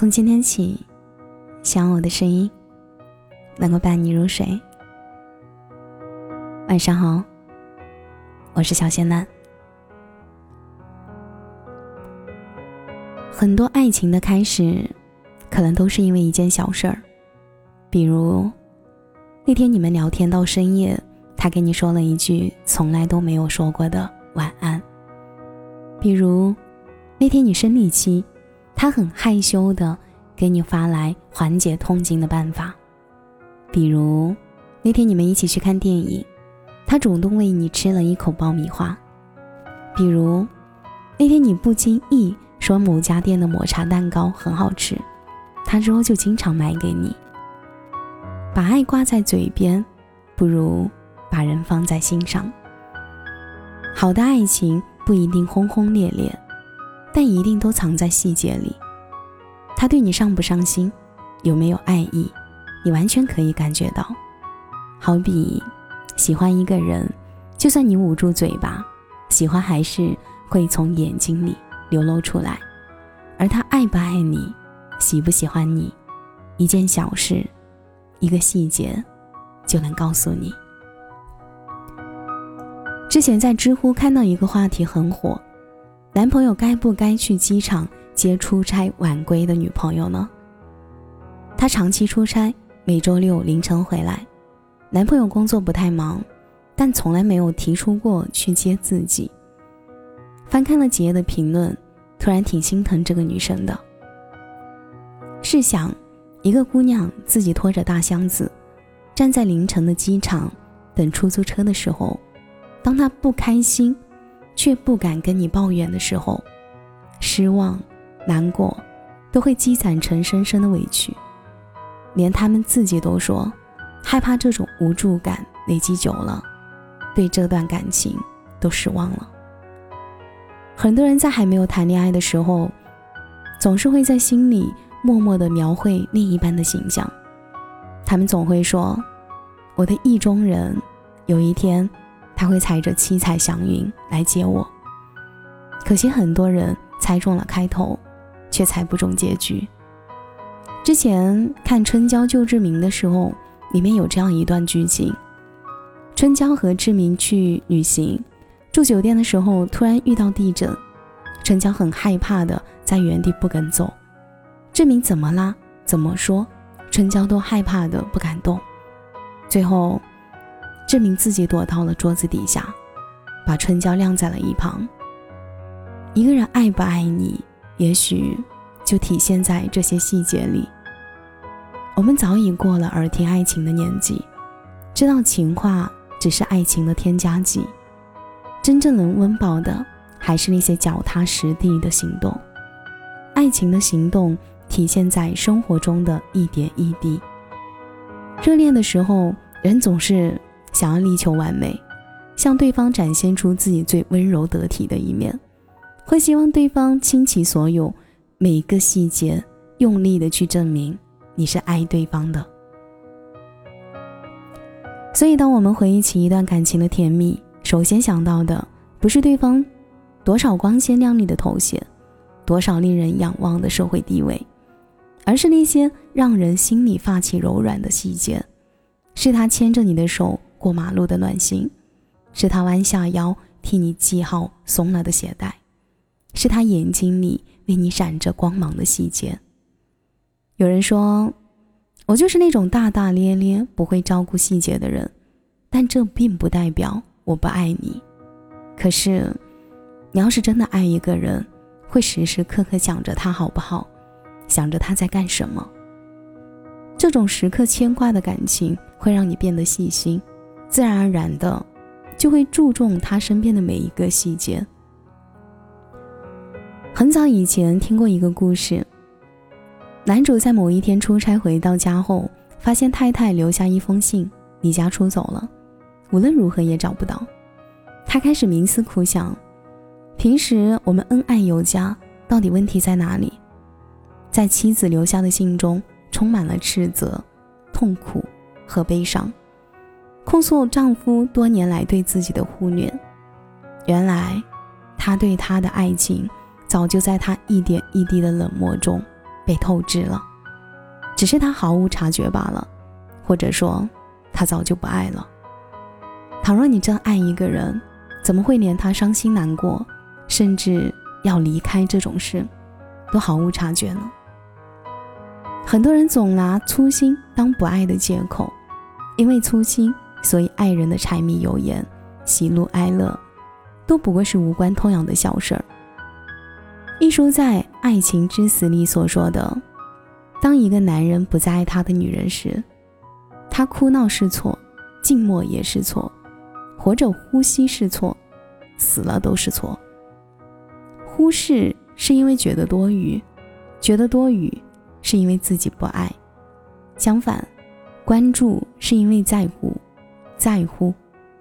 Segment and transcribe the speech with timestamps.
[0.00, 0.80] 从今天起，
[1.62, 2.50] 希望我的声音
[3.58, 4.46] 能够伴你入睡。
[6.68, 7.22] 晚上好，
[8.54, 9.26] 我是小仙男。
[13.30, 14.88] 很多爱情的开始，
[15.50, 16.96] 可能都是因为一件小事儿，
[17.90, 18.50] 比如
[19.44, 20.98] 那天你们聊天到深夜，
[21.36, 24.80] 他给你说了一句从来都没有说过的晚安；
[26.00, 26.54] 比如
[27.18, 28.24] 那天你生理期，
[28.80, 29.94] 他很害羞的
[30.34, 32.72] 给你发来缓解痛经的办法；
[33.70, 34.34] 比如
[34.80, 36.24] 那天你们一起去看电影。
[36.86, 38.96] 他主动喂你吃了一口爆米花，
[39.94, 40.46] 比如
[41.18, 44.96] 那天你不经意说某家店的抹茶蛋糕很好吃，
[45.66, 47.14] 他之后就经常买给你。
[48.54, 49.84] 把爱挂在嘴边，
[50.34, 50.90] 不如
[51.30, 52.50] 把人放在心上。
[53.94, 56.34] 好的爱情不一定轰轰烈烈，
[57.12, 58.74] 但一定都藏在细节里。
[59.76, 60.90] 他对你上不上心，
[61.42, 62.30] 有没有爱意，
[62.84, 64.06] 你完全可以感觉到。
[64.98, 65.62] 好比。
[66.16, 67.10] 喜欢一个人，
[67.56, 68.84] 就算你捂住嘴巴，
[69.30, 70.14] 喜欢还是
[70.50, 71.56] 会从眼睛里
[71.88, 72.58] 流露出来。
[73.38, 74.52] 而他爱不爱你，
[74.98, 75.90] 喜不喜欢你，
[76.58, 77.42] 一件小事，
[78.18, 79.02] 一个细节，
[79.66, 80.52] 就能告诉你。
[83.08, 85.40] 之前在知乎看到一个话题很火：
[86.12, 90.28] 男朋友该不该去机场接出差晚归的女朋友呢？
[91.56, 92.52] 他长期出差，
[92.84, 94.26] 每周六凌晨回来。
[94.90, 96.20] 男朋友工作不太忙，
[96.74, 99.30] 但从来没有提出过去接自己。
[100.46, 101.76] 翻看了几页的评论，
[102.18, 103.78] 突然挺心疼这个女生的。
[105.42, 105.94] 试想，
[106.42, 108.50] 一个姑娘自己拖着大箱子，
[109.14, 110.50] 站在凌晨的机场
[110.92, 112.18] 等出租车的时候，
[112.82, 113.94] 当她不开心，
[114.60, 116.38] 却不敢跟你抱怨的时候，
[117.18, 117.80] 失望、
[118.26, 118.76] 难过，
[119.32, 121.16] 都会积攒成深深的委屈，
[122.12, 123.50] 连他们自己都说。
[124.04, 126.42] 害怕这种无助感累积久了，
[127.14, 128.14] 对这段感情
[128.60, 129.26] 都失望了。
[130.76, 132.70] 很多人在还没有谈恋爱的时候，
[133.58, 134.70] 总是会在心里
[135.02, 137.10] 默默的描绘另一半的形象。
[138.04, 139.02] 他们总会说
[139.74, 140.76] ：“我的意中人，
[141.24, 141.88] 有一天
[142.40, 144.66] 他会踩着七彩祥云来接我。”
[145.84, 147.98] 可惜很多人猜中了开头，
[148.50, 149.68] 却猜不中结局。
[150.82, 153.34] 之前看《春娇救志明》的时候。
[153.72, 155.14] 里面有这样一段剧情：
[156.16, 158.20] 春娇和志明去旅行，
[158.72, 160.76] 住酒店的时候突然遇到地震，
[161.44, 163.88] 春娇很害怕的在原地不肯走。
[164.72, 165.54] 志明怎么啦？
[165.84, 166.44] 怎么说？
[166.90, 168.58] 春娇都害怕的不敢动。
[169.48, 170.02] 最后，
[170.90, 172.66] 证明自己躲到了桌子底下，
[173.46, 174.84] 把春娇晾在了一旁。
[176.14, 177.40] 一个人爱不爱你，
[177.76, 178.36] 也许
[178.84, 180.68] 就体现在这些细节里。
[181.94, 184.20] 我们早已过了耳听爱情的年纪，
[184.92, 187.64] 知道情话只是爱情的添加剂，
[188.60, 189.86] 真正能温饱的
[190.18, 192.36] 还是那些脚踏实地的行动。
[193.36, 194.36] 爱情的行动
[194.68, 197.20] 体现在生活中的一点一滴。
[198.42, 200.36] 热恋的时候，人总是
[200.72, 201.78] 想要力求完美，
[202.36, 205.38] 向对方展现出自己最温柔得体的一面，
[206.04, 207.92] 会希望对方倾其所有，
[208.38, 209.42] 每一个细节
[209.78, 210.96] 用力的去证明。
[211.36, 212.44] 你是爱对方的，
[215.14, 218.66] 所以当我们回忆起一段感情的甜蜜，首先想到的
[218.98, 219.64] 不是对方
[220.22, 221.80] 多少光鲜亮丽的头衔，
[222.44, 224.38] 多少令人仰望的社会地位，
[225.24, 228.44] 而是那些让人心里发起柔软的细节。
[229.14, 231.68] 是他牵着你的手过马路的暖心，
[232.34, 235.56] 是他弯下腰替你系好松了的鞋带，
[236.34, 239.40] 是他眼睛里为你闪着光芒的细节。
[240.56, 241.32] 有人说，
[242.04, 245.10] 我就是那种大大咧咧、不会照顾细节的人，
[245.70, 247.98] 但这并不代表我不爱你。
[248.76, 249.34] 可是，
[250.12, 251.44] 你要是真的爱一个人，
[251.88, 253.88] 会时时刻刻想着他好不好，
[254.46, 255.66] 想着他在干什么。
[256.98, 260.20] 这种时刻牵挂的感情，会让你变得细心，
[260.70, 261.66] 自然而然的
[262.16, 264.64] 就会注重他身边的每一个细节。
[266.94, 268.86] 很早以前听过一个故事。
[270.04, 274.30] 男主在某一天出差回到家后，发现太太留下一封信，
[274.60, 275.48] 离家出走了，
[276.10, 277.22] 无论如何也找不到。
[278.06, 279.36] 他开始冥思苦想：
[280.16, 281.96] 平时我们恩爱有加，
[282.26, 283.32] 到底问题在哪里？
[284.30, 287.22] 在妻子留下的信中，充满了斥责、
[287.72, 288.24] 痛苦
[288.66, 289.32] 和悲伤，
[290.30, 292.88] 控诉丈夫多年来对自己的忽略。
[293.86, 294.40] 原来，
[294.96, 296.30] 他对她的爱情，
[296.68, 299.02] 早就在他一点一滴的冷漠中。
[299.44, 300.22] 被透支了，
[301.16, 302.64] 只是他毫无察觉罢了，
[303.24, 303.88] 或者说，
[304.32, 305.26] 他早就不爱了。
[306.44, 307.80] 倘若你真爱一个人，
[308.22, 309.84] 怎么会连他伤心难过，
[310.28, 310.94] 甚至
[311.24, 312.46] 要离开这种事，
[313.10, 314.00] 都毫无察觉呢？
[315.66, 318.52] 很多人总拿粗心当不爱的借口，
[319.16, 319.92] 因为粗心，
[320.22, 321.84] 所以爱人的柴米油盐、
[322.24, 323.18] 喜怒哀乐，
[323.86, 325.64] 都不过是无关痛痒的小事儿。
[326.98, 329.56] 一书在《爱情之死》里所说的
[330.42, 332.62] ：“当一个男人不再爱他的女人时，
[333.50, 334.58] 他哭闹是错，
[335.02, 336.10] 静默也是错，
[336.76, 338.16] 活着呼吸是错，
[338.76, 339.78] 死了都是错。
[341.06, 343.20] 忽视是因为觉得多余，
[343.80, 344.52] 觉得多余。”
[345.02, 346.12] 是因为自己不爱，
[346.98, 347.42] 相反，
[348.04, 349.74] 关注是因为在乎，
[350.40, 350.94] 在乎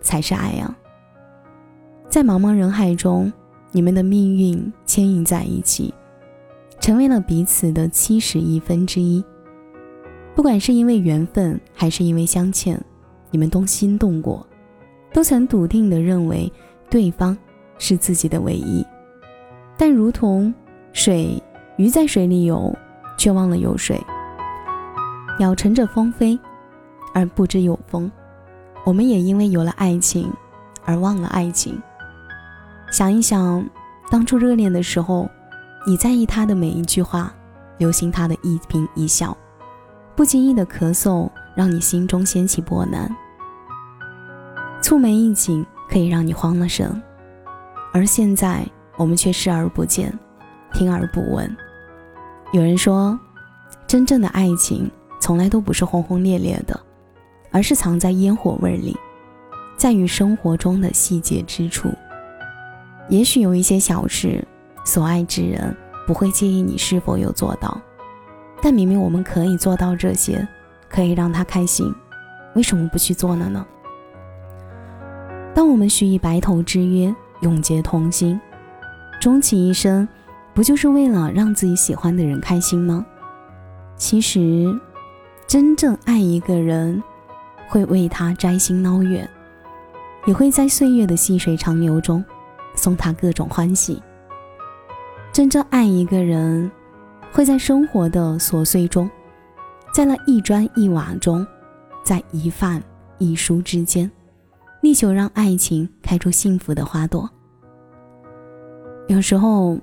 [0.00, 0.76] 才是爱啊！
[2.08, 3.32] 在茫茫人海中，
[3.70, 5.94] 你们的命运牵引在一起，
[6.80, 9.24] 成为了彼此的七十亿分之一。
[10.34, 12.82] 不管是因为缘分，还是因为相欠，
[13.30, 14.44] 你们都心动过，
[15.12, 16.52] 都曾笃定的认为
[16.90, 17.38] 对方
[17.78, 18.84] 是自己的唯一。
[19.76, 20.52] 但如同
[20.92, 21.40] 水，
[21.76, 22.76] 鱼在水里游。
[23.20, 24.00] 却忘了有水，
[25.38, 26.40] 鸟乘着风飞，
[27.12, 28.10] 而不知有风。
[28.84, 30.32] 我们也因为有了爱情，
[30.84, 31.80] 而忘了爱情。
[32.90, 33.64] 想一想，
[34.10, 35.28] 当初热恋的时候，
[35.86, 37.32] 你在意他的每一句话，
[37.78, 39.36] 留心他的一颦一笑，
[40.16, 43.14] 不经意的咳嗽让你心中掀起波澜，
[44.82, 47.00] 蹙眉一紧可以让你慌了神。
[47.92, 48.66] 而现在，
[48.96, 50.12] 我们却视而不见，
[50.72, 51.56] 听而不闻。
[52.52, 53.18] 有人说，
[53.86, 54.90] 真正的爱情
[55.20, 56.78] 从来都不是轰轰烈烈的，
[57.50, 58.96] 而是藏在烟火味里，
[59.76, 61.90] 在于生活中的细节之处。
[63.08, 64.46] 也许有一些小事，
[64.84, 65.76] 所爱之人
[66.06, 67.80] 不会介意你是否有做到，
[68.62, 70.46] 但明明我们可以做到这些，
[70.88, 71.92] 可以让他开心，
[72.54, 73.66] 为什么不去做了呢？
[75.54, 78.40] 当我们许以白头之约，永结同心，
[79.20, 80.08] 终其一生。
[80.52, 83.06] 不就是为了让自己喜欢的人开心吗？
[83.96, 84.68] 其实，
[85.46, 87.00] 真正爱一个人，
[87.70, 89.26] 会为他摘星捞月，
[90.26, 92.22] 也会在岁月的细水长流中
[92.74, 94.02] 送他各种欢喜。
[95.32, 96.68] 真正爱一个人，
[97.32, 99.08] 会在生活的琐碎中，
[99.94, 101.46] 在那一砖一瓦中，
[102.02, 102.82] 在一饭
[103.18, 104.10] 一书之间，
[104.82, 107.30] 力求让爱情开出幸福的花朵。
[109.06, 109.78] 有时候。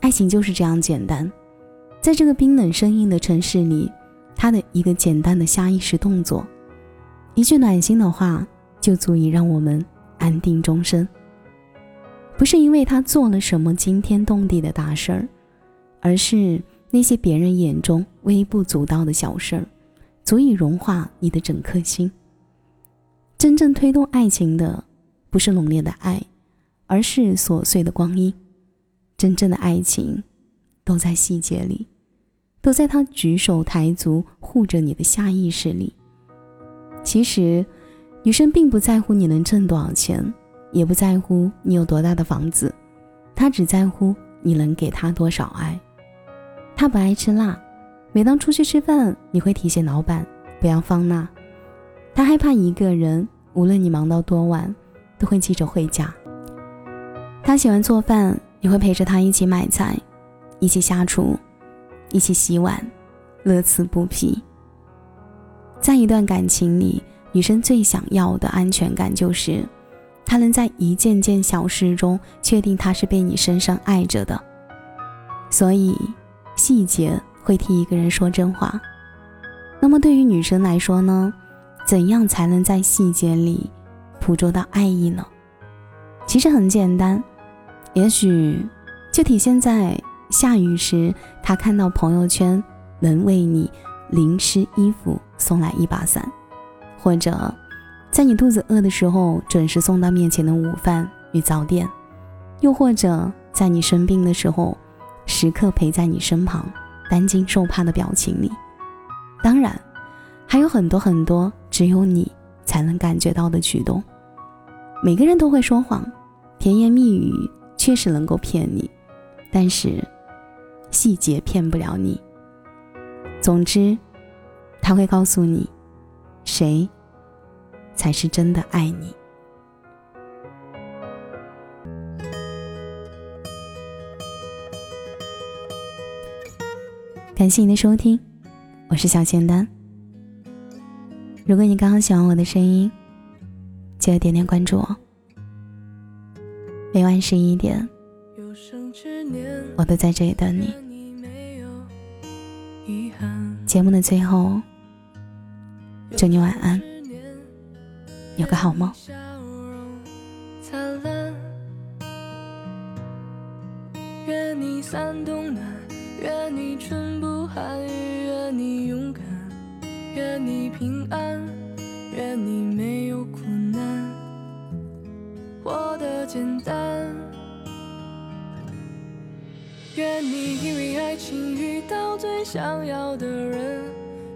[0.00, 1.30] 爱情就是这样简单，
[2.00, 3.88] 在这个冰冷生硬的城市里，
[4.34, 6.44] 他的一个简单的下意识动作，
[7.34, 8.46] 一句暖心的话，
[8.80, 9.84] 就足以让我们
[10.18, 11.08] 安定终身。
[12.36, 15.28] 不是因为他做了什么惊天动地的大事儿，
[16.00, 19.66] 而是那些别人眼中微不足道的小事儿，
[20.24, 22.10] 足以融化你的整颗心。
[23.38, 24.84] 真正推动爱情的，
[25.30, 26.22] 不是浓烈的爱，
[26.86, 28.32] 而是琐碎的光阴。
[29.16, 30.22] 真正的爱情，
[30.84, 31.86] 都在细节里，
[32.60, 35.94] 都在他举手抬足护着你的下意识里。
[37.02, 37.64] 其实，
[38.22, 40.32] 女生并不在乎你能挣多少钱，
[40.70, 42.72] 也不在乎你有多大的房子，
[43.34, 45.78] 她只在乎你能给她多少爱。
[46.76, 47.60] 她不爱吃辣，
[48.12, 50.26] 每当出去吃饭，你会提醒老板
[50.60, 51.28] 不要放辣。
[52.14, 54.74] 她害怕一个人，无论你忙到多晚，
[55.18, 56.12] 都会记着回家。
[57.42, 58.38] 她喜欢做饭。
[58.64, 59.98] 你会陪着他一起买菜，
[60.60, 61.36] 一起下厨，
[62.12, 62.80] 一起洗碗，
[63.42, 64.40] 乐此不疲。
[65.82, 69.68] 在一段感情里，女生最想要的安全感就是，
[70.24, 74.40] 她能在一件件小事中确定他是被你深深爱着的。
[75.50, 75.94] 所以，
[76.56, 78.80] 细节会替一个人说真话。
[79.80, 81.34] 那么，对于女生来说呢？
[81.84, 83.68] 怎样才能在细节里
[84.20, 85.26] 捕捉到爱意呢？
[86.26, 87.20] 其实很简单。
[87.92, 88.64] 也许，
[89.12, 91.12] 就体现在下雨时，
[91.42, 92.62] 他看到朋友圈
[93.00, 93.68] 能为你
[94.12, 96.24] 淋湿衣服送来一把伞，
[96.96, 97.52] 或者
[98.12, 101.88] 在你肚子饿的时候准时送到面前的午饭与早点，
[102.60, 104.78] 又或者在你生病的时候
[105.26, 106.64] 时刻陪在你身旁、
[107.10, 108.48] 担惊受怕的表情里。
[109.42, 109.76] 当然，
[110.46, 112.30] 还有很多很多只有你
[112.64, 114.00] 才能感觉到的举动。
[115.02, 116.06] 每个人都会说谎，
[116.60, 117.50] 甜言蜜语。
[117.74, 118.88] 确实能够骗你，
[119.50, 120.06] 但是
[120.92, 122.20] 细节骗不了你。
[123.40, 123.98] 总之，
[124.82, 125.66] 他会告诉你，
[126.44, 126.86] 谁
[127.94, 129.14] 才是真的爱你。
[137.34, 138.20] 感谢你的收听，
[138.88, 139.66] 我是小仙丹。
[141.46, 142.90] 如果你刚刚喜欢我的声音，
[143.98, 144.96] 记得点点关注哦。
[146.92, 147.88] 每晚十一点，
[149.76, 150.74] 我都在这里等你。
[153.64, 154.60] 节目的最后，
[156.22, 156.80] 祝你晚安，
[158.36, 158.92] 有个好梦。
[164.28, 165.66] 愿你三冬暖，
[166.20, 169.24] 愿你春不寒，愿你勇敢，
[170.14, 171.44] 愿你平安，
[172.16, 173.40] 愿你没有苦
[173.72, 174.08] 难，
[175.64, 177.12] 活得简单。
[179.96, 183.82] 愿你因为爱情遇到最想要的人，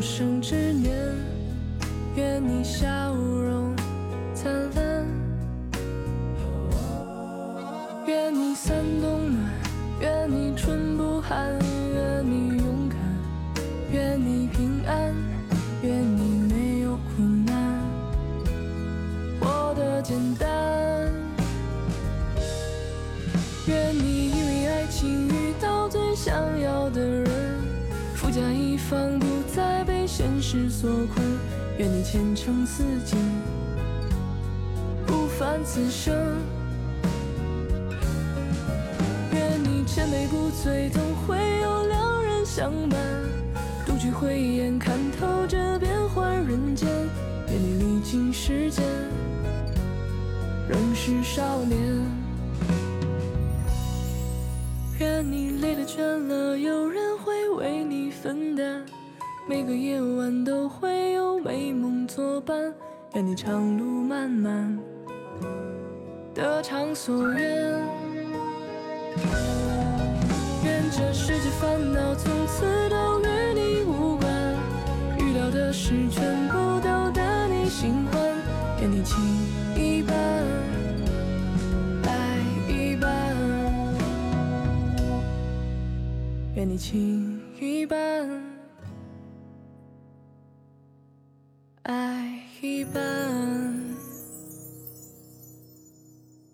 [0.00, 0.96] 有生之年，
[2.16, 3.76] 愿你笑容
[4.34, 5.06] 灿烂。
[8.06, 9.44] 愿你三冬暖，
[10.00, 11.52] 愿你春不寒，
[11.94, 12.98] 愿你勇敢，
[13.92, 15.14] 愿你平安，
[15.82, 17.78] 愿你没有苦难，
[19.38, 20.48] 活得简单。
[23.66, 27.59] 愿你因为爱情遇到最想要的人，
[28.30, 31.26] 富甲一方，不再被现实所困。
[31.78, 33.18] 愿你前程似锦，
[35.04, 36.14] 不凡此生。
[39.32, 43.00] 愿你千杯不醉，总会有良人相伴。
[43.84, 46.88] 独具慧眼，看透这变幻人间。
[47.48, 48.84] 愿你历经时间，
[50.68, 51.80] 仍是少年。
[55.00, 58.82] 愿你累了倦了，有人会为你分担；
[59.48, 62.74] 每个夜晚都会有美梦作伴。
[63.14, 64.78] 愿你长路漫漫，
[66.34, 67.72] 得偿所愿。
[70.64, 71.99] 愿这世界烦恼